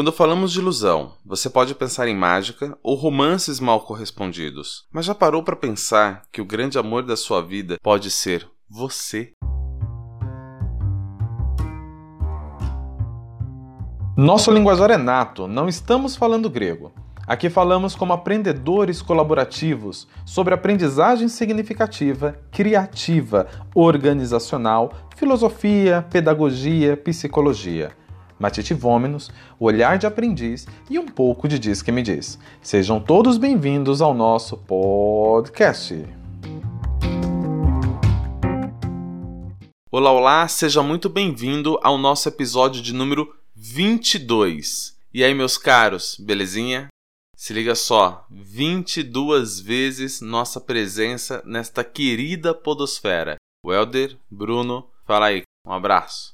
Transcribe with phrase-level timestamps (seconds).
[0.00, 4.86] Quando falamos de ilusão, você pode pensar em mágica ou romances mal correspondidos.
[4.90, 9.34] Mas já parou para pensar que o grande amor da sua vida pode ser você?
[14.16, 16.94] Nosso linguajar é nato, não estamos falando grego.
[17.26, 27.99] Aqui falamos como aprendedores colaborativos sobre aprendizagem significativa, criativa, organizacional, filosofia, pedagogia, psicologia.
[28.40, 32.38] Matite o olhar de aprendiz e um pouco de Diz que me diz.
[32.62, 35.94] Sejam todos bem-vindos ao nosso podcast.
[39.90, 44.98] Olá, olá, seja muito bem-vindo ao nosso episódio de número 22.
[45.12, 46.88] E aí, meus caros, belezinha?
[47.36, 53.36] Se liga só, 22 vezes nossa presença nesta querida podosfera.
[53.66, 56.32] Welder, Bruno, fala aí, um abraço.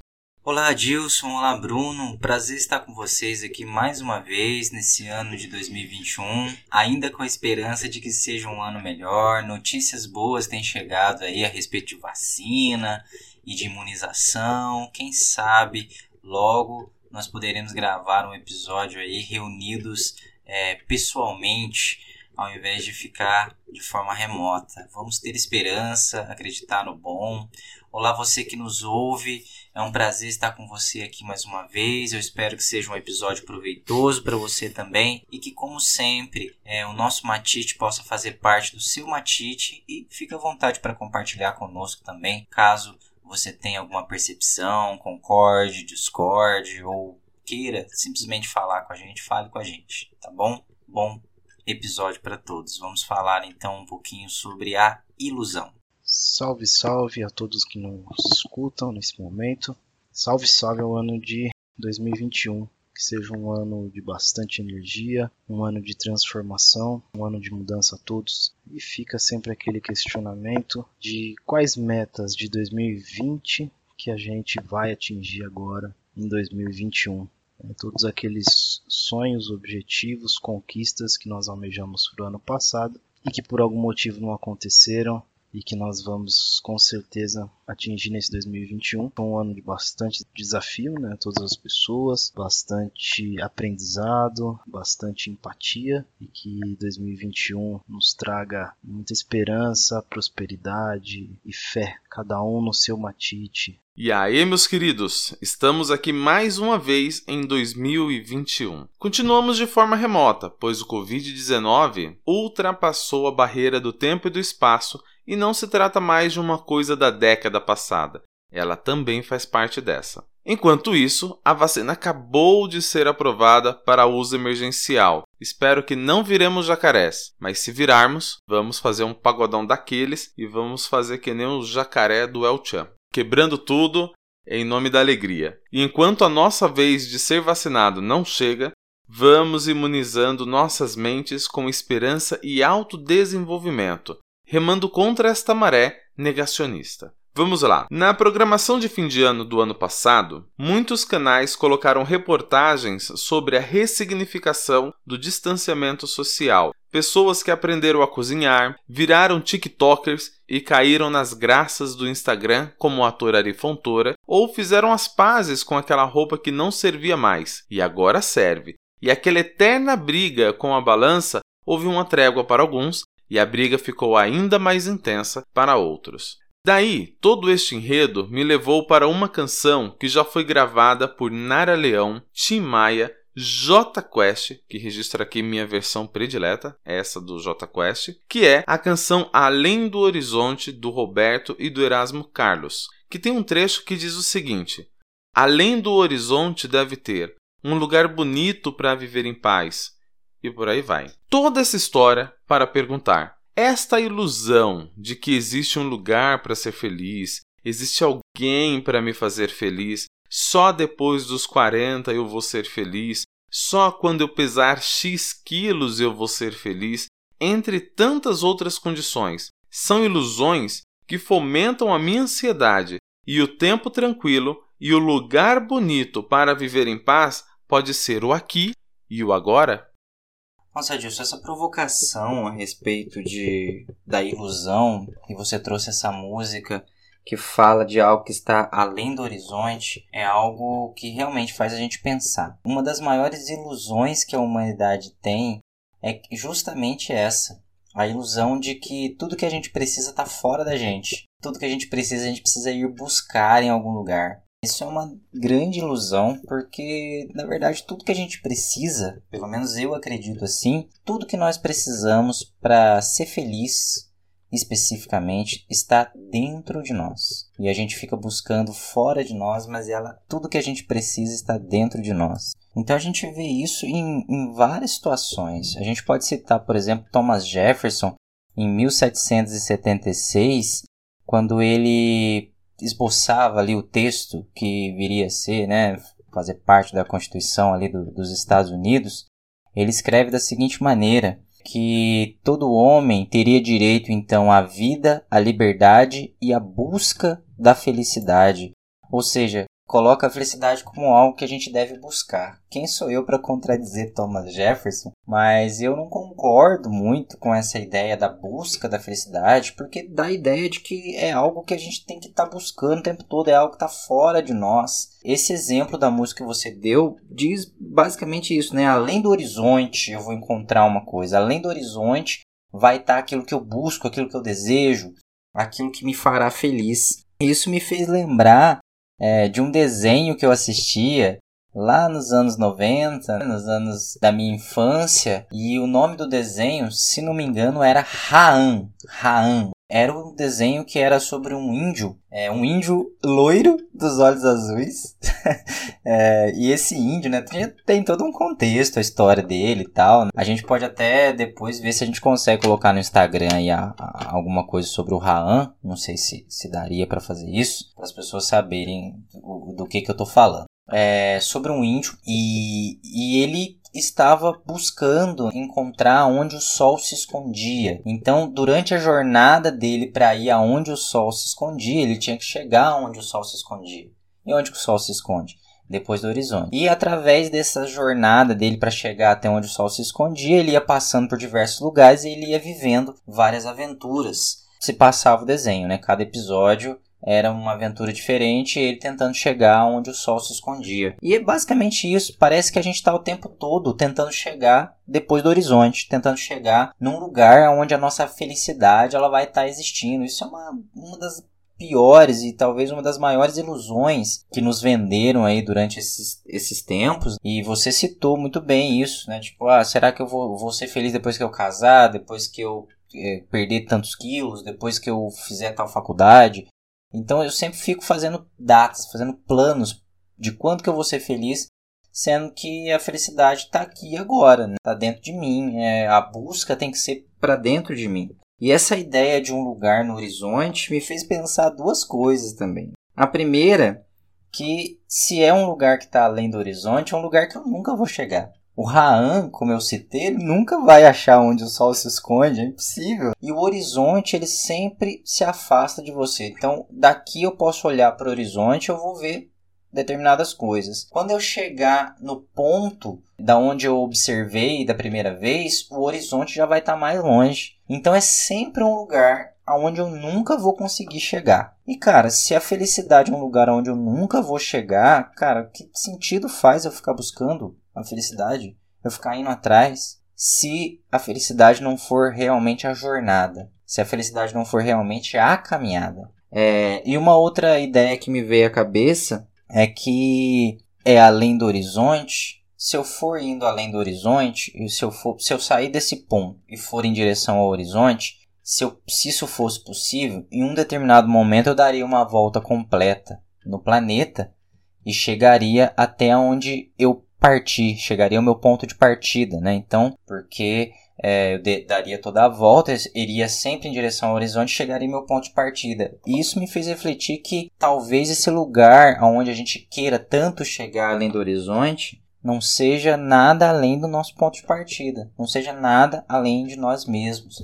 [0.49, 1.29] Olá, Dilson.
[1.29, 2.17] Olá, Bruno.
[2.19, 7.27] Prazer estar com vocês aqui mais uma vez nesse ano de 2021, ainda com a
[7.27, 9.43] esperança de que seja um ano melhor.
[9.43, 13.05] Notícias boas têm chegado aí a respeito de vacina
[13.45, 14.89] e de imunização.
[14.95, 15.89] Quem sabe
[16.23, 20.15] logo nós poderemos gravar um episódio aí reunidos
[20.47, 24.89] é, pessoalmente ao invés de ficar de forma remota.
[24.93, 27.49] Vamos ter esperança, acreditar no bom.
[27.91, 29.45] Olá, você que nos ouve.
[29.77, 32.15] É um prazer estar com você aqui mais uma vez.
[32.15, 36.87] Eu espero que seja um episódio proveitoso para você também e que, como sempre, é,
[36.87, 41.53] o nosso Matite possa fazer parte do seu Matite e fique à vontade para compartilhar
[41.53, 48.97] conosco também, caso você tenha alguma percepção, concorde, discorde ou queira simplesmente falar com a
[48.97, 50.65] gente, fale com a gente, tá bom?
[50.89, 51.21] Bom
[51.67, 52.79] episódio para todos.
[52.79, 55.76] Vamos falar então um pouquinho sobre a ilusão.
[56.19, 59.77] Salve, salve a todos que nos escutam nesse momento.
[60.11, 62.67] Salve, salve ao ano de 2021.
[62.95, 67.97] Que seja um ano de bastante energia, um ano de transformação, um ano de mudança
[67.97, 68.55] a todos.
[68.73, 75.45] E fica sempre aquele questionamento de quais metas de 2020 que a gente vai atingir
[75.45, 77.29] agora em 2021.
[77.63, 83.43] É, todos aqueles sonhos, objetivos, conquistas que nós almejamos para o ano passado e que
[83.43, 85.23] por algum motivo não aconteceram
[85.57, 89.09] e que nós vamos com certeza atingir nesse 2021.
[89.09, 91.17] Foi um ano de bastante desafio, né?
[91.19, 101.35] Todas as pessoas, bastante aprendizado, bastante empatia e que 2021 nos traga muita esperança, prosperidade
[101.43, 103.81] e fé, cada um no seu matite.
[103.99, 108.87] E aí, meus queridos, estamos aqui mais uma vez em 2021.
[108.99, 115.03] Continuamos de forma remota, pois o Covid-19 ultrapassou a barreira do tempo e do espaço
[115.27, 119.81] e não se trata mais de uma coisa da década passada, ela também faz parte
[119.81, 120.23] dessa.
[120.45, 125.23] Enquanto isso, a vacina acabou de ser aprovada para uso emergencial.
[125.41, 130.87] Espero que não viremos jacarés, mas se virarmos, vamos fazer um pagodão daqueles e vamos
[130.87, 134.13] fazer que nem o jacaré do El Chan, quebrando tudo
[134.47, 135.59] em nome da alegria.
[135.73, 138.73] E enquanto a nossa vez de ser vacinado não chega,
[139.09, 147.11] vamos imunizando nossas mentes com esperança e autodesenvolvimento, remando contra esta maré negacionista.
[147.37, 147.87] Vamos lá.
[147.91, 153.61] Na programação de fim de ano do ano passado, muitos canais colocaram reportagens sobre a
[153.61, 156.73] ressignificação do distanciamento social.
[156.91, 163.05] Pessoas que aprenderam a cozinhar, viraram TikTokers e caíram nas graças do Instagram, como o
[163.05, 167.83] ator Ari Fontoura, ou fizeram as pazes com aquela roupa que não servia mais e
[167.83, 168.77] agora serve.
[169.03, 173.77] E aquela eterna briga com a balança houve uma trégua para alguns e a briga
[173.77, 176.39] ficou ainda mais intensa para outros.
[176.67, 181.77] Daí, todo este enredo me levou para uma canção que já foi gravada por Nara
[181.77, 188.17] Leão, Tim Maia, J Quest, que registra aqui minha versão predileta, essa do J Quest,
[188.29, 193.31] que é a canção Além do Horizonte do Roberto e do Erasmo Carlos, que tem
[193.31, 194.89] um trecho que diz o seguinte:
[195.33, 199.93] Além do horizonte deve ter um lugar bonito para viver em paz,
[200.43, 201.13] e por aí vai.
[201.31, 207.41] Toda essa história para perguntar: esta ilusão de que existe um lugar para ser feliz,
[207.65, 213.91] existe alguém para me fazer feliz, só depois dos 40 eu vou ser feliz, só
[213.91, 217.07] quando eu pesar X quilos eu vou ser feliz,
[217.41, 224.63] entre tantas outras condições, são ilusões que fomentam a minha ansiedade e o tempo tranquilo
[224.79, 228.73] e o lugar bonito para viver em paz pode ser o aqui
[229.09, 229.89] e o agora.
[230.77, 236.85] Nossa, Adilson, essa provocação a respeito de, da ilusão, e você trouxe essa música
[237.25, 241.79] que fala de algo que está além do horizonte, é algo que realmente faz a
[241.79, 242.59] gente pensar.
[242.63, 245.61] Uma das maiores ilusões que a humanidade tem
[246.03, 247.59] é justamente essa.
[247.95, 251.25] A ilusão de que tudo que a gente precisa está fora da gente.
[251.41, 254.43] Tudo que a gente precisa, a gente precisa ir buscar em algum lugar.
[254.67, 259.77] Isso é uma grande ilusão, porque na verdade tudo que a gente precisa, pelo menos
[259.77, 264.11] eu acredito assim, tudo que nós precisamos para ser feliz,
[264.53, 267.49] especificamente está dentro de nós.
[267.61, 271.33] E a gente fica buscando fora de nós, mas ela, tudo que a gente precisa
[271.33, 272.51] está dentro de nós.
[272.77, 275.77] Então a gente vê isso em, em várias situações.
[275.77, 278.17] A gente pode citar, por exemplo, Thomas Jefferson
[278.57, 280.83] em 1776,
[281.25, 285.97] quando ele esboçava ali o texto que viria a ser, né,
[286.33, 289.27] fazer parte da Constituição ali do, dos Estados Unidos,
[289.75, 296.35] ele escreve da seguinte maneira: que todo homem teria direito então à vida, à liberdade
[296.41, 298.71] e à busca da felicidade.
[299.11, 302.61] Ou seja, coloca a felicidade como algo que a gente deve buscar.
[302.69, 305.13] Quem sou eu para contradizer Thomas Jefferson?
[305.27, 310.33] Mas eu não concordo muito com essa ideia da busca da felicidade, porque dá a
[310.33, 313.23] ideia de que é algo que a gente tem que estar tá buscando o tempo
[313.23, 315.11] todo, é algo que está fora de nós.
[315.25, 318.87] Esse exemplo da música que você deu diz basicamente isso, né?
[318.87, 321.39] Além do horizonte, eu vou encontrar uma coisa.
[321.39, 322.41] Além do horizonte,
[322.73, 325.15] vai estar tá aquilo que eu busco, aquilo que eu desejo,
[325.55, 327.25] aquilo que me fará feliz.
[327.41, 328.81] Isso me fez lembrar
[329.21, 331.39] é, de um desenho que eu assistia
[331.75, 337.21] lá nos anos 90, nos anos da minha infância, e o nome do desenho, se
[337.21, 338.89] não me engano, era Raan.
[339.09, 339.71] Raan.
[339.89, 345.17] Era um desenho que era sobre um índio, é, um índio loiro dos olhos azuis.
[346.05, 350.29] é, e esse índio, né, tem, tem, todo um contexto, a história dele e tal.
[350.35, 353.95] A gente pode até depois ver se a gente consegue colocar no Instagram aí a,
[353.97, 355.73] a, alguma coisa sobre o Raan.
[355.83, 360.03] Não sei se, se daria para fazer isso, para as pessoas saberem do, do que,
[360.03, 360.67] que eu tô falando.
[360.91, 368.01] É, sobre um índio e, e ele estava buscando encontrar onde o sol se escondia.
[368.05, 372.45] Então, durante a jornada dele para ir aonde o sol se escondia, ele tinha que
[372.45, 374.11] chegar onde o sol se escondia.
[374.45, 375.57] E onde o sol se esconde?
[375.89, 376.71] Depois do horizonte.
[376.73, 380.81] E através dessa jornada dele para chegar até onde o sol se escondia, ele ia
[380.81, 384.65] passando por diversos lugares e ele ia vivendo várias aventuras.
[384.81, 385.99] Se passava o desenho, né?
[385.99, 391.17] Cada episódio era uma aventura diferente, ele tentando chegar onde o sol se escondia.
[391.23, 392.37] E é basicamente isso.
[392.39, 396.93] Parece que a gente está o tempo todo tentando chegar depois do horizonte, tentando chegar
[397.01, 400.25] num lugar onde a nossa felicidade ela vai estar tá existindo.
[400.25, 401.45] Isso é uma, uma das
[401.79, 407.37] piores e talvez uma das maiores ilusões que nos venderam aí durante esses, esses tempos.
[407.45, 409.41] E você citou muito bem isso, né?
[409.41, 412.61] Tipo, ah, será que eu vou, vou ser feliz depois que eu casar, depois que
[412.61, 416.67] eu é, perder tantos quilos, depois que eu fizer tal faculdade?
[417.13, 420.05] Então eu sempre fico fazendo datas, fazendo planos
[420.39, 421.69] de quanto que eu vou ser feliz,
[422.13, 424.77] sendo que a felicidade está aqui agora, está né?
[424.83, 425.79] Tá dentro de mim.
[425.79, 428.31] É, a busca tem que ser para dentro de mim.
[428.61, 432.93] E essa ideia de um lugar no horizonte me fez pensar duas coisas também.
[433.15, 434.07] A primeira,
[434.51, 437.67] que se é um lugar que está além do horizonte, é um lugar que eu
[437.67, 438.51] nunca vou chegar.
[438.77, 442.65] O Raan, como eu citei, ele nunca vai achar onde o sol se esconde, é
[442.65, 443.33] impossível.
[443.41, 446.49] E o horizonte, ele sempre se afasta de você.
[446.49, 449.51] Então, daqui eu posso olhar para o horizonte, eu vou ver
[449.91, 451.05] determinadas coisas.
[451.05, 456.67] Quando eu chegar no ponto da onde eu observei da primeira vez, o horizonte já
[456.67, 457.77] vai estar tá mais longe.
[457.89, 461.75] Então é sempre um lugar aonde eu nunca vou conseguir chegar.
[461.87, 465.89] E cara, se a felicidade é um lugar onde eu nunca vou chegar, cara, que
[465.95, 471.97] sentido faz eu ficar buscando a felicidade, eu ficar indo atrás, se a felicidade não
[471.97, 476.31] for realmente a jornada, se a felicidade não for realmente a caminhada.
[476.53, 481.65] É, e uma outra ideia que me veio à cabeça é que é além do
[481.65, 482.63] horizonte.
[482.77, 486.61] Se eu for indo além do horizonte, e se eu, se eu sair desse ponto
[486.69, 491.29] e for em direção ao horizonte, se, eu, se isso fosse possível, em um determinado
[491.29, 494.53] momento eu daria uma volta completa no planeta
[495.05, 499.73] e chegaria até onde eu partir, chegaria ao meu ponto de partida, né?
[499.75, 500.91] Então, porque
[501.23, 505.13] é, eu de, daria toda a volta, iria sempre em direção ao horizonte, chegaria ao
[505.13, 506.19] meu ponto de partida.
[506.27, 511.11] E isso me fez refletir que talvez esse lugar aonde a gente queira tanto chegar
[511.11, 516.25] além do horizonte não seja nada além do nosso ponto de partida, não seja nada
[516.29, 517.61] além de nós mesmos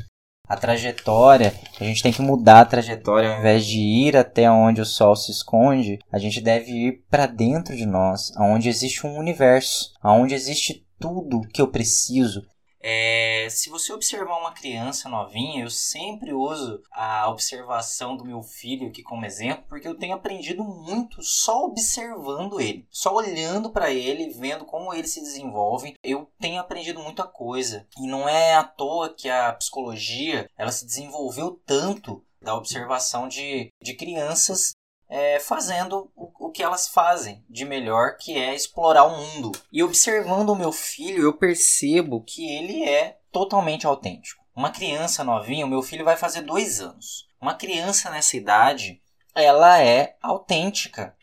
[0.52, 4.82] a trajetória, a gente tem que mudar a trajetória ao invés de ir até onde
[4.82, 9.16] o sol se esconde, a gente deve ir para dentro de nós, aonde existe um
[9.16, 12.42] universo, aonde existe tudo que eu preciso.
[12.82, 18.88] É, se você observar uma criança novinha, eu sempre uso a observação do meu filho
[18.88, 24.30] aqui como exemplo, porque eu tenho aprendido muito só observando ele, só olhando para ele,
[24.30, 25.94] vendo como ele se desenvolve.
[26.02, 30.84] Eu tenho aprendido muita coisa e não é à toa que a psicologia ela se
[30.84, 34.74] desenvolveu tanto da observação de, de crianças
[35.08, 39.52] é, fazendo o, que elas fazem de melhor, que é explorar o mundo.
[39.72, 44.42] E observando o meu filho, eu percebo que ele é totalmente autêntico.
[44.54, 47.26] Uma criança novinha, o meu filho vai fazer dois anos.
[47.40, 49.02] Uma criança nessa idade,
[49.34, 51.16] ela é autêntica.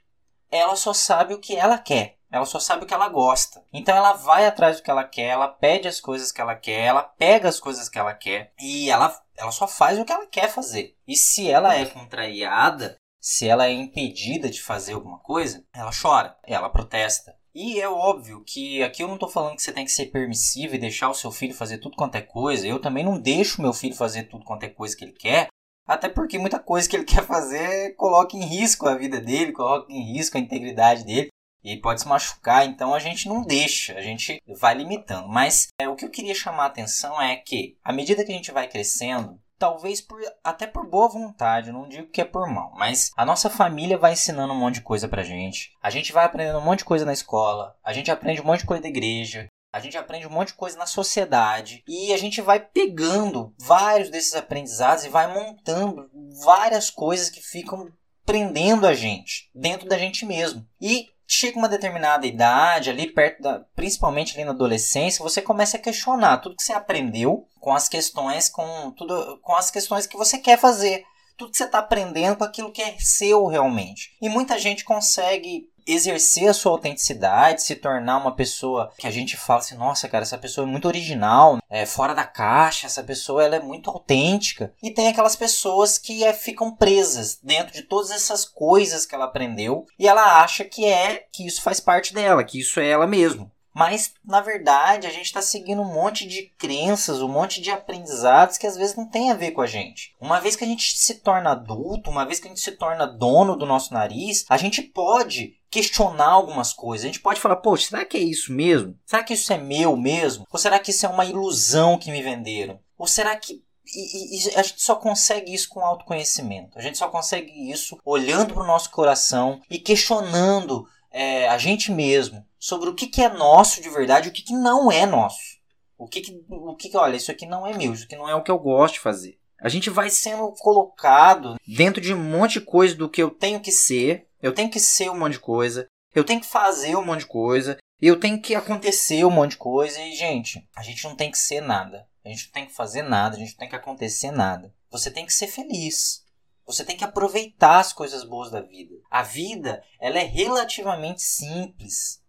[0.52, 2.18] Ela só sabe o que ela quer.
[2.32, 3.64] Ela só sabe o que ela gosta.
[3.74, 6.86] Então ela vai atrás do que ela quer, ela pede as coisas que ela quer,
[6.86, 10.28] ela pega as coisas que ela quer e ela, ela só faz o que ela
[10.28, 10.96] quer fazer.
[11.08, 16.38] E se ela é contrariada, se ela é impedida de fazer alguma coisa, ela chora,
[16.46, 17.38] ela protesta.
[17.54, 20.76] E é óbvio que aqui eu não estou falando que você tem que ser permissivo
[20.76, 22.68] e deixar o seu filho fazer tudo quanto é coisa.
[22.68, 25.48] Eu também não deixo meu filho fazer tudo quanto é coisa que ele quer.
[25.86, 29.92] Até porque muita coisa que ele quer fazer coloca em risco a vida dele, coloca
[29.92, 31.30] em risco a integridade dele.
[31.62, 35.28] E ele pode se machucar, então a gente não deixa, a gente vai limitando.
[35.28, 38.36] Mas é, o que eu queria chamar a atenção é que, à medida que a
[38.36, 42.72] gente vai crescendo, talvez por, até por boa vontade, não digo que é por mal,
[42.76, 45.74] mas a nossa família vai ensinando um monte de coisa pra gente.
[45.84, 48.62] A gente vai aprendendo um monte de coisa na escola, a gente aprende um monte
[48.62, 52.18] de coisa da igreja, a gente aprende um monte de coisa na sociedade e a
[52.18, 56.10] gente vai pegando vários desses aprendizados e vai montando
[56.44, 57.92] várias coisas que ficam
[58.26, 60.66] prendendo a gente dentro da gente mesmo.
[60.82, 65.80] E chega uma determinada idade, ali perto da, principalmente ali na adolescência, você começa a
[65.80, 70.40] questionar tudo que você aprendeu com as questões, com tudo, com as questões que você
[70.40, 71.04] quer fazer.
[71.38, 74.18] Tudo que você está aprendendo com aquilo que é seu realmente.
[74.20, 79.38] E muita gente consegue exercer a sua autenticidade, se tornar uma pessoa que a gente
[79.38, 83.44] fala assim, nossa, cara, essa pessoa é muito original, é fora da caixa, essa pessoa
[83.44, 84.74] ela é muito autêntica.
[84.82, 89.26] E tem aquelas pessoas que é, ficam presas dentro de todas essas coisas que ela
[89.26, 93.08] aprendeu e ela acha que é que isso faz parte dela, que isso é ela
[93.08, 93.52] mesmo.
[93.74, 98.58] Mas, na verdade, a gente está seguindo um monte de crenças, um monte de aprendizados
[98.58, 100.16] que às vezes não tem a ver com a gente.
[100.20, 103.06] Uma vez que a gente se torna adulto, uma vez que a gente se torna
[103.06, 107.06] dono do nosso nariz, a gente pode questionar algumas coisas.
[107.06, 108.98] A gente pode falar, poxa, será que é isso mesmo?
[109.06, 110.48] Será que isso é meu mesmo?
[110.52, 112.80] Ou será que isso é uma ilusão que me venderam?
[112.98, 113.64] Ou será que
[113.96, 116.78] e, e, a gente só consegue isso com autoconhecimento.
[116.78, 121.92] A gente só consegue isso olhando para o nosso coração e questionando é, a gente
[121.92, 125.06] mesmo sobre o que, que é nosso de verdade e o que, que não é
[125.06, 125.58] nosso.
[125.98, 128.30] O que, que, o que, que, olha, isso aqui não é meu, isso aqui não
[128.30, 129.40] é o que eu gosto de fazer.
[129.62, 133.60] A gente vai sendo colocado dentro de um monte de coisa do que eu tenho
[133.60, 137.04] que ser, eu tenho que ser um monte de coisa, eu tenho que fazer um
[137.04, 141.04] monte de coisa, eu tenho que acontecer um monte de coisa, e, gente, a gente
[141.04, 142.08] não tem que ser nada.
[142.24, 144.74] A gente não tem que fazer nada, a gente não tem que acontecer nada.
[144.90, 146.24] Você tem que ser feliz.
[146.66, 148.96] Você tem que aproveitar as coisas boas da vida.
[149.10, 152.22] A vida, ela é relativamente simples.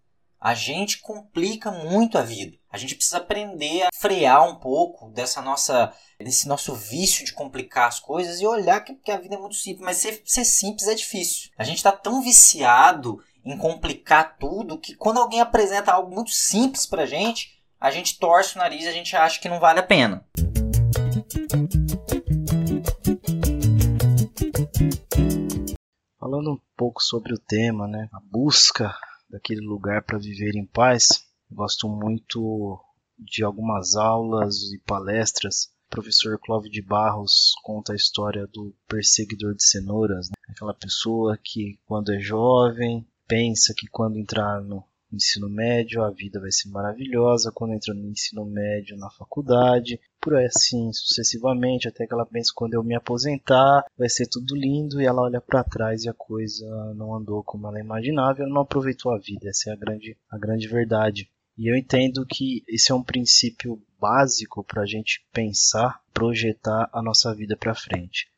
[0.43, 2.57] A gente complica muito a vida.
[2.71, 7.89] A gente precisa aprender a frear um pouco dessa nossa desse nosso vício de complicar
[7.89, 9.85] as coisas e olhar que, que a vida é muito simples.
[9.85, 11.51] Mas ser, ser simples é difícil.
[11.59, 16.87] A gente está tão viciado em complicar tudo que quando alguém apresenta algo muito simples
[16.87, 19.83] pra gente, a gente torce o nariz e a gente acha que não vale a
[19.83, 20.25] pena.
[26.19, 28.09] Falando um pouco sobre o tema, né?
[28.11, 28.95] A busca
[29.31, 31.25] daquele lugar para viver em paz.
[31.51, 32.79] Gosto muito
[33.19, 35.71] de algumas aulas e palestras.
[35.87, 40.35] O professor Clóvis de Barros conta a história do perseguidor de cenouras, né?
[40.49, 46.41] aquela pessoa que quando é jovem pensa que quando entrar no ensino médio a vida
[46.41, 52.13] vai ser maravilhosa, quando entra no ensino médio na faculdade, por assim sucessivamente, até que
[52.13, 56.05] ela pensa quando eu me aposentar vai ser tudo lindo e ela olha para trás
[56.05, 59.73] e a coisa não andou como ela imaginava, ela não aproveitou a vida, essa é
[59.73, 61.31] a grande, a grande verdade.
[61.57, 67.03] E eu entendo que esse é um princípio básico para a gente pensar, projetar a
[67.03, 68.29] nossa vida para frente.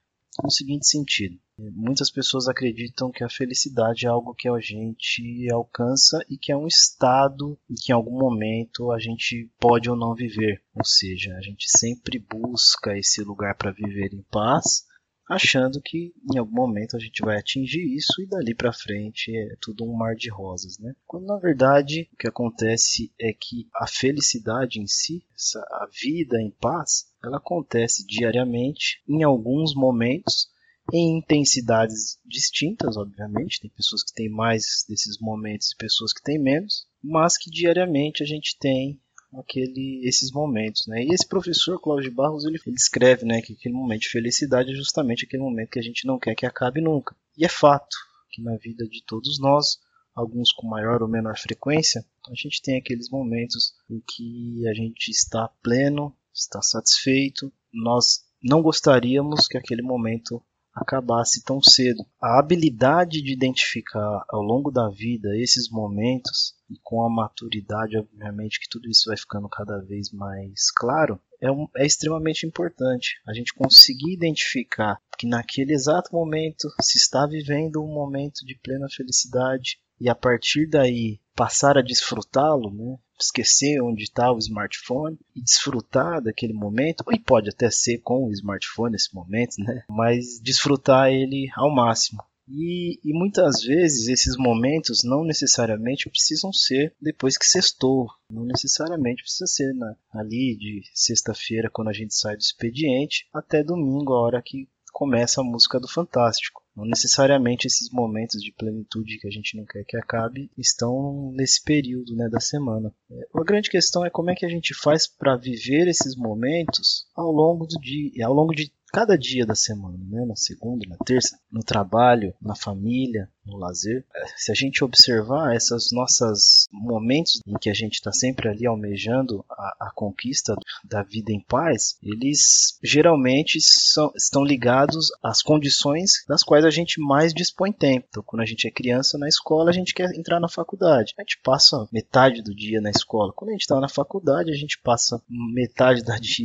[0.43, 6.19] No seguinte sentido, Muitas pessoas acreditam que a felicidade é algo que a gente alcança
[6.29, 10.15] e que é um estado em que em algum momento a gente pode ou não
[10.15, 10.63] viver.
[10.75, 14.87] Ou seja, a gente sempre busca esse lugar para viver em paz,
[15.29, 19.55] achando que em algum momento a gente vai atingir isso e dali para frente é
[19.61, 20.95] tudo um mar de rosas, né?
[21.07, 26.41] Quando na verdade o que acontece é que a felicidade em si, essa, a vida
[26.41, 30.51] em paz, ela acontece diariamente em alguns momentos
[30.93, 33.61] em intensidades distintas, obviamente.
[33.61, 38.23] Tem pessoas que têm mais desses momentos e pessoas que têm menos, mas que diariamente
[38.23, 39.01] a gente tem
[39.35, 41.03] aquele, esses momentos, né?
[41.03, 44.71] E esse professor Cláudio de Barros ele, ele escreve, né, que aquele momento de felicidade
[44.71, 47.17] é justamente aquele momento que a gente não quer que acabe nunca.
[47.37, 47.97] E é fato
[48.31, 49.79] que na vida de todos nós,
[50.15, 55.11] alguns com maior ou menor frequência, a gente tem aqueles momentos em que a gente
[55.11, 57.51] está pleno, está satisfeito.
[57.73, 60.43] Nós não gostaríamos que aquele momento
[60.75, 62.05] acabasse tão cedo.
[62.21, 68.59] A habilidade de identificar ao longo da vida esses momentos e com a maturidade, obviamente,
[68.59, 73.21] que tudo isso vai ficando cada vez mais claro, é, um, é extremamente importante.
[73.27, 78.87] A gente conseguir identificar que naquele exato momento se está vivendo um momento de plena
[78.89, 82.99] felicidade e a partir daí passar a desfrutá-lo, né?
[83.21, 88.33] esquecer onde está o smartphone e desfrutar daquele momento, e pode até ser com o
[88.33, 89.85] smartphone nesse momento, né?
[89.89, 92.23] mas desfrutar ele ao máximo.
[92.49, 99.23] E, e, muitas vezes esses momentos não necessariamente precisam ser depois que sextou, não necessariamente
[99.23, 104.21] precisa ser na, ali de sexta-feira quando a gente sai do expediente até domingo, a
[104.21, 106.62] hora que começa a música do Fantástico.
[106.75, 111.63] Não necessariamente esses momentos de plenitude que a gente não quer que acabe estão nesse
[111.63, 112.93] período né, da semana.
[113.11, 117.07] É, a grande questão é como é que a gente faz para viver esses momentos
[117.15, 120.25] ao longo do dia, ao longo de cada dia da semana, né?
[120.27, 124.05] na segunda, na terça, no trabalho, na família, no lazer.
[124.15, 128.67] É, se a gente observar esses nossos momentos em que a gente está sempre ali
[128.67, 136.25] almejando a, a, conquista da vida em paz, eles geralmente são, estão ligados às condições
[136.29, 138.07] das quais a gente mais dispõe tempo.
[138.09, 141.15] Então, quando a gente é criança na escola, a gente quer entrar na faculdade.
[141.19, 143.33] A gente passa metade do dia na escola.
[143.33, 146.03] Quando a gente está na faculdade, a gente passa metade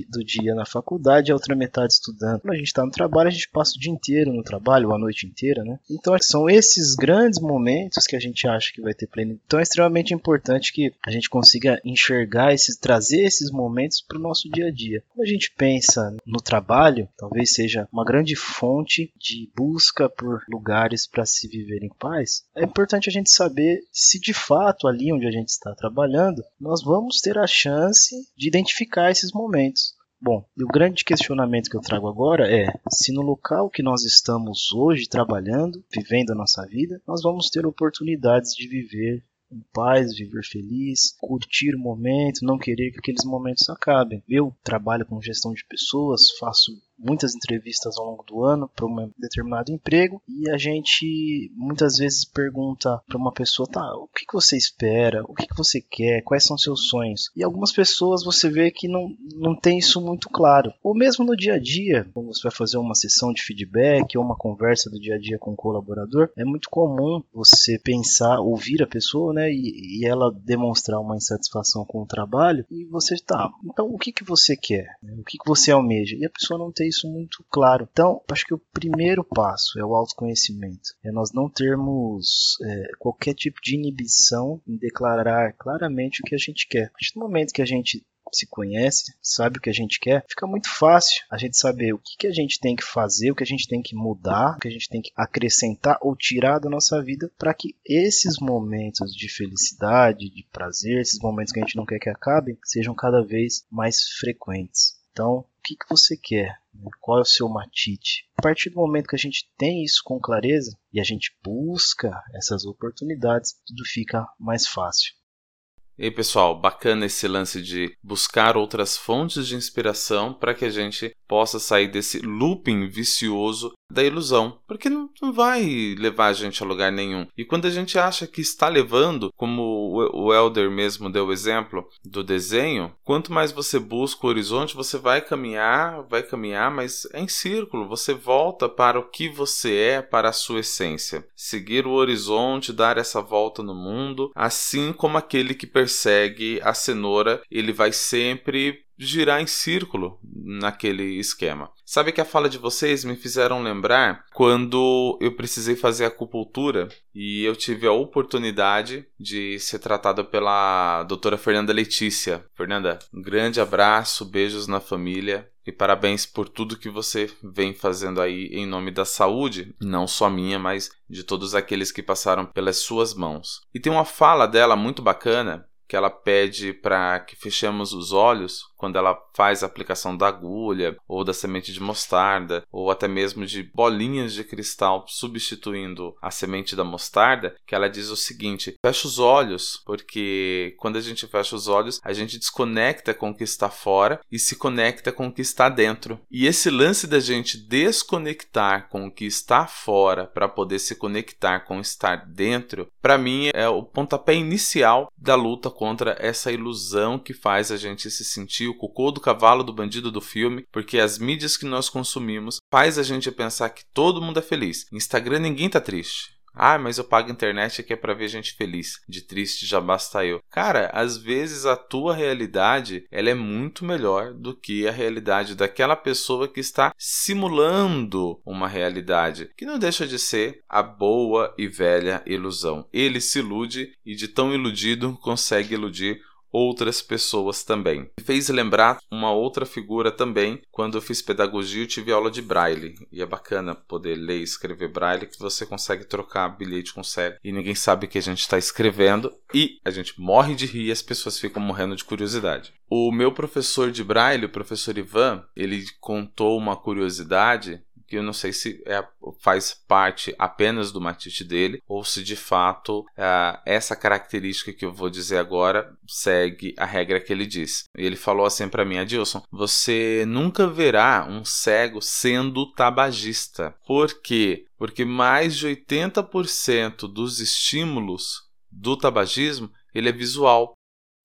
[0.10, 2.42] do dia na faculdade e a outra metade estudando.
[2.42, 4.96] Quando a gente está no trabalho, a gente passa o dia inteiro no trabalho, ou
[4.96, 5.80] a noite inteira, né?
[5.90, 9.42] Então, são esses esses grandes momentos que a gente acha que vai ter plenitude.
[9.46, 14.22] Então é extremamente importante que a gente consiga enxergar esses, trazer esses momentos para o
[14.22, 15.04] nosso dia a dia.
[15.10, 21.06] Quando a gente pensa no trabalho, talvez seja uma grande fonte de busca por lugares
[21.06, 22.44] para se viver em paz.
[22.56, 26.84] É importante a gente saber se de fato ali onde a gente está trabalhando, nós
[26.84, 29.97] vamos ter a chance de identificar esses momentos.
[30.20, 34.04] Bom, e o grande questionamento que eu trago agora é se no local que nós
[34.04, 40.16] estamos hoje trabalhando, vivendo a nossa vida, nós vamos ter oportunidades de viver em paz,
[40.16, 44.24] viver feliz, curtir o momento, não querer que aqueles momentos acabem.
[44.28, 49.12] Eu trabalho com gestão de pessoas, faço muitas entrevistas ao longo do ano para um
[49.18, 54.34] determinado emprego e a gente muitas vezes pergunta para uma pessoa, tá, o que, que
[54.34, 57.30] você espera, o que, que você quer, quais são seus sonhos?
[57.36, 60.74] E algumas pessoas você vê que não, não tem isso muito claro.
[60.84, 64.24] Ou mesmo no dia a dia, quando você vai fazer uma sessão de feedback ou
[64.24, 68.82] uma conversa do dia a dia com o colaborador, é muito comum você pensar, ouvir
[68.82, 73.50] a pessoa, né, e, e ela demonstrar uma insatisfação com o trabalho e você tá,
[73.64, 74.98] então o que, que você quer?
[75.20, 76.16] O que, que você almeja?
[76.18, 77.88] E a pessoa não tem isso muito claro.
[77.92, 80.96] Então, acho que o primeiro passo é o autoconhecimento.
[81.04, 86.40] É nós não termos é, qualquer tipo de inibição em declarar claramente o que a
[86.40, 86.86] gente quer.
[86.86, 90.24] A partir do momento que a gente se conhece, sabe o que a gente quer,
[90.28, 93.36] fica muito fácil a gente saber o que, que a gente tem que fazer, o
[93.36, 96.60] que a gente tem que mudar, o que a gente tem que acrescentar ou tirar
[96.60, 101.64] da nossa vida para que esses momentos de felicidade, de prazer, esses momentos que a
[101.64, 104.98] gente não quer que acabem, sejam cada vez mais frequentes.
[105.12, 106.58] Então, que, que você quer?
[107.02, 108.26] Qual é o seu matite?
[108.38, 112.12] A partir do momento que a gente tem isso com clareza e a gente busca
[112.34, 115.12] essas oportunidades, tudo fica mais fácil.
[115.98, 120.70] E aí, pessoal, bacana esse lance de buscar outras fontes de inspiração para que a
[120.70, 126.62] gente possa sair desse looping vicioso da ilusão, porque não, não, vai levar a gente
[126.62, 127.26] a lugar nenhum.
[127.38, 131.32] E quando a gente acha que está levando, como o, o Elder mesmo deu o
[131.32, 137.08] exemplo do desenho, quanto mais você busca o horizonte, você vai caminhar, vai caminhar, mas
[137.14, 141.26] é em círculo, você volta para o que você é, para a sua essência.
[141.36, 147.42] Seguir o horizonte, dar essa volta no mundo, assim como aquele que persegue a cenoura,
[147.50, 151.72] ele vai sempre girar em círculo naquele esquema.
[151.86, 157.44] Sabe que a fala de vocês me fizeram lembrar quando eu precisei fazer acupuntura e
[157.44, 162.46] eu tive a oportunidade de ser tratada pela doutora Fernanda Letícia.
[162.56, 168.22] Fernanda, um grande abraço, beijos na família e parabéns por tudo que você vem fazendo
[168.22, 172.78] aí em nome da saúde, não só minha, mas de todos aqueles que passaram pelas
[172.78, 173.62] suas mãos.
[173.74, 178.64] E tem uma fala dela muito bacana que ela pede para que fechemos os olhos
[178.78, 183.46] quando ela faz a aplicação da agulha, ou da semente de mostarda, ou até mesmo
[183.46, 189.08] de bolinhas de cristal substituindo a semente da mostarda, que ela diz o seguinte: fecha
[189.08, 193.44] os olhos, porque quando a gente fecha os olhos, a gente desconecta com o que
[193.44, 196.20] está fora e se conecta com o que está dentro.
[196.30, 201.62] E esse lance da gente desconectar com o que está fora para poder se conectar
[201.62, 207.18] com o estar dentro, para mim é o pontapé inicial da luta contra essa ilusão
[207.18, 211.00] que faz a gente se sentir o cocô do cavalo do bandido do filme, porque
[211.00, 214.86] as mídias que nós consumimos faz a gente pensar que todo mundo é feliz.
[214.92, 216.38] Instagram ninguém tá triste.
[216.60, 219.00] Ah, mas eu pago internet aqui é para ver gente feliz.
[219.08, 220.40] De triste já basta eu.
[220.50, 225.96] Cara, às vezes a tua realidade ela é muito melhor do que a realidade daquela
[225.96, 232.24] pessoa que está simulando uma realidade, que não deixa de ser a boa e velha
[232.26, 232.88] ilusão.
[232.92, 236.20] Ele se ilude e de tão iludido consegue iludir
[236.58, 238.10] outras pessoas também.
[238.18, 242.42] Me fez lembrar uma outra figura também, quando eu fiz pedagogia eu tive aula de
[242.42, 247.04] braille, e é bacana poder ler e escrever braille que você consegue trocar bilhete com
[247.04, 250.88] série e ninguém sabe que a gente está escrevendo e a gente morre de rir
[250.88, 252.74] e as pessoas ficam morrendo de curiosidade.
[252.90, 258.34] O meu professor de braille, o professor Ivan, ele contou uma curiosidade que eu não
[258.34, 259.06] sei se é,
[259.42, 264.94] faz parte apenas do matite dele ou se de fato é, essa característica que eu
[264.94, 267.86] vou dizer agora segue a regra que ele diz.
[267.96, 273.76] Ele falou assim para mim, Adilson, você nunca verá um cego sendo tabagista.
[273.86, 274.66] Por quê?
[274.78, 280.77] Porque mais de 80% dos estímulos do tabagismo ele é visual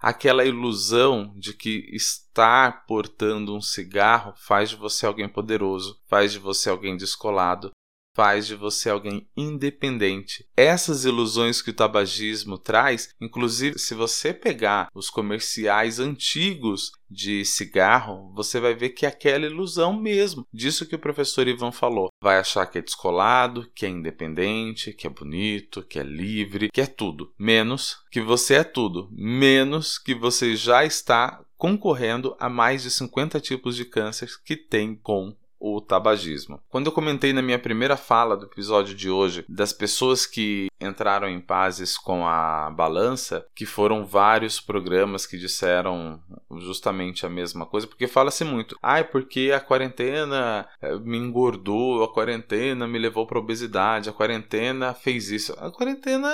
[0.02, 6.40] aquela ilusão de que estar portando um cigarro faz de você alguém poderoso, faz de
[6.40, 7.70] você alguém descolado,
[8.14, 10.46] faz de você alguém independente.
[10.56, 18.32] Essas ilusões que o tabagismo traz, inclusive se você pegar os comerciais antigos de cigarro,
[18.34, 22.08] você vai ver que é aquela ilusão mesmo, disso que o professor Ivan falou.
[22.22, 26.80] Vai achar que é descolado, que é independente, que é bonito, que é livre, que
[26.80, 32.82] é tudo, menos que você é tudo, menos que você já está concorrendo a mais
[32.82, 36.60] de 50 tipos de câncer que tem com o tabagismo.
[36.68, 41.28] Quando eu comentei na minha primeira fala do episódio de hoje das pessoas que entraram
[41.28, 46.20] em pazes com a balança, que foram vários programas que disseram
[46.58, 52.02] justamente a mesma coisa, porque fala-se muito, ai, ah, porque a quarentena eh, me engordou,
[52.02, 55.54] a quarentena me levou para obesidade, a quarentena fez isso.
[55.58, 56.28] A quarentena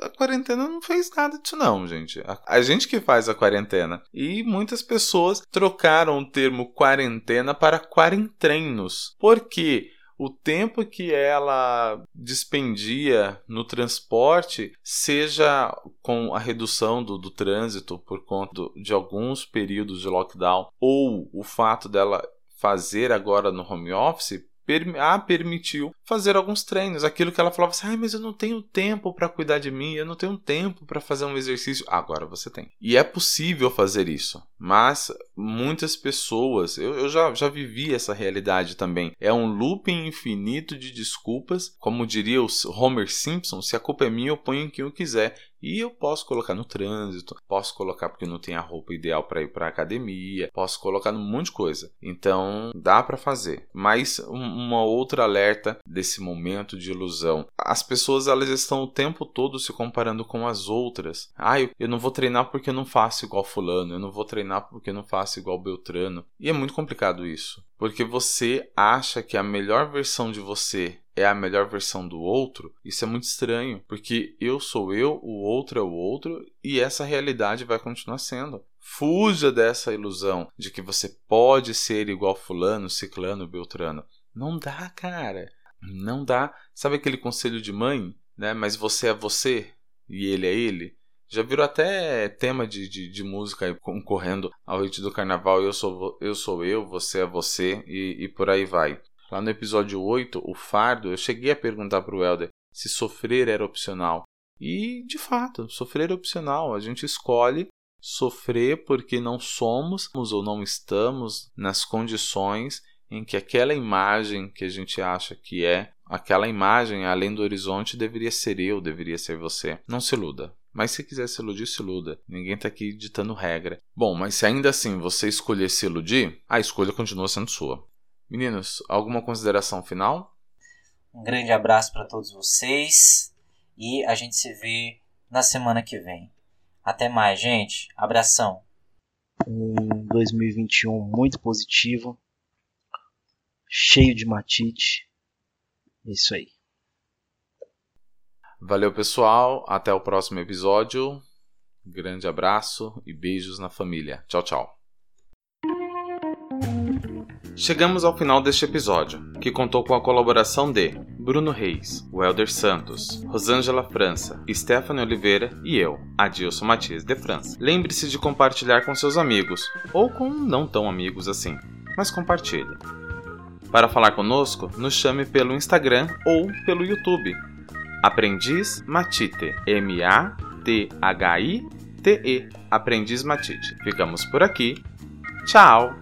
[0.00, 2.20] a quarentena não fez nada disso não, gente.
[2.26, 4.02] A, a, gente que faz a quarentena.
[4.12, 8.61] E muitas pessoas trocaram o termo quarentena para quarentrenos.
[9.18, 9.90] Por quê?
[10.18, 18.24] o tempo que ela dispendia no transporte, seja com a redução do, do trânsito por
[18.24, 22.22] conta do, de alguns períodos de lockdown, ou o fato dela
[22.60, 24.44] fazer agora no home office,
[24.98, 27.04] a permitiu fazer alguns treinos.
[27.04, 29.94] Aquilo que ela falava assim: ah, mas eu não tenho tempo para cuidar de mim,
[29.94, 31.84] eu não tenho tempo para fazer um exercício.
[31.88, 32.70] Agora você tem.
[32.80, 38.76] E é possível fazer isso, mas muitas pessoas, eu, eu já, já vivi essa realidade
[38.76, 39.12] também.
[39.20, 44.10] É um looping infinito de desculpas, como diria o Homer Simpson: se a culpa é
[44.10, 45.34] minha, eu ponho em quem eu quiser.
[45.62, 49.42] E eu posso colocar no trânsito, posso colocar porque não tem a roupa ideal para
[49.42, 51.92] ir para academia, posso colocar num monte de coisa.
[52.02, 53.68] Então dá para fazer.
[53.72, 57.46] Mas uma outra alerta desse momento de ilusão.
[57.56, 61.30] As pessoas elas estão o tempo todo se comparando com as outras.
[61.36, 64.24] Ah, eu, eu não vou treinar porque eu não faço igual fulano, eu não vou
[64.24, 66.24] treinar porque eu não faço igual Beltrano.
[66.38, 71.26] E é muito complicado isso, porque você acha que a melhor versão de você é
[71.26, 75.78] a melhor versão do outro, isso é muito estranho, porque eu sou eu, o outro
[75.78, 78.64] é o outro e essa realidade vai continuar sendo.
[78.78, 84.04] Fuja dessa ilusão de que você pode ser igual fulano, ciclano, beltrano.
[84.34, 85.50] Não dá, cara.
[85.80, 86.54] Não dá.
[86.74, 88.54] Sabe aquele conselho de mãe, né?
[88.54, 89.72] Mas você é você
[90.08, 90.96] e ele é ele.
[91.32, 95.62] Já virou até tema de, de, de música concorrendo ao hit do carnaval.
[95.62, 99.00] Eu sou eu, sou eu você é você e, e por aí vai.
[99.30, 103.48] Lá no episódio 8, o fardo, eu cheguei a perguntar para o Helder se sofrer
[103.48, 104.24] era opcional.
[104.60, 106.74] E, de fato, sofrer é opcional.
[106.74, 107.68] A gente escolhe
[107.98, 114.68] sofrer porque não somos ou não estamos nas condições em que aquela imagem que a
[114.68, 119.80] gente acha que é, aquela imagem além do horizonte deveria ser eu, deveria ser você.
[119.88, 120.54] Não se iluda.
[120.72, 122.20] Mas se quiser se iludir, se iluda.
[122.26, 123.82] Ninguém está aqui ditando regra.
[123.94, 127.86] Bom, mas se ainda assim você escolher se iludir, a escolha continua sendo sua.
[128.28, 130.34] Meninos, alguma consideração final?
[131.12, 133.34] Um grande abraço para todos vocês
[133.76, 136.32] e a gente se vê na semana que vem.
[136.82, 137.88] Até mais, gente.
[137.96, 138.62] Abração.
[139.46, 142.18] um 2021 muito positivo,
[143.68, 145.08] cheio de matite.
[146.06, 146.51] É isso aí.
[148.72, 149.66] Valeu, pessoal.
[149.68, 151.20] Até o próximo episódio.
[151.84, 154.24] Grande abraço e beijos na família.
[154.26, 154.78] Tchau, tchau.
[157.54, 160.88] Chegamos ao final deste episódio, que contou com a colaboração de
[161.20, 167.58] Bruno Reis, Welder Santos, Rosângela França, Stephanie Oliveira e eu, Adilson Matias de França.
[167.60, 171.58] Lembre-se de compartilhar com seus amigos, ou com não tão amigos assim,
[171.94, 172.74] mas compartilhe.
[173.70, 177.36] Para falar conosco, nos chame pelo Instagram ou pelo YouTube.
[178.02, 180.38] Aprendiz Matite, M-A-T-H-I-T-E,
[182.70, 183.76] Aprendiz Matite.
[183.84, 184.82] Ficamos por aqui.
[185.46, 185.94] Tchau!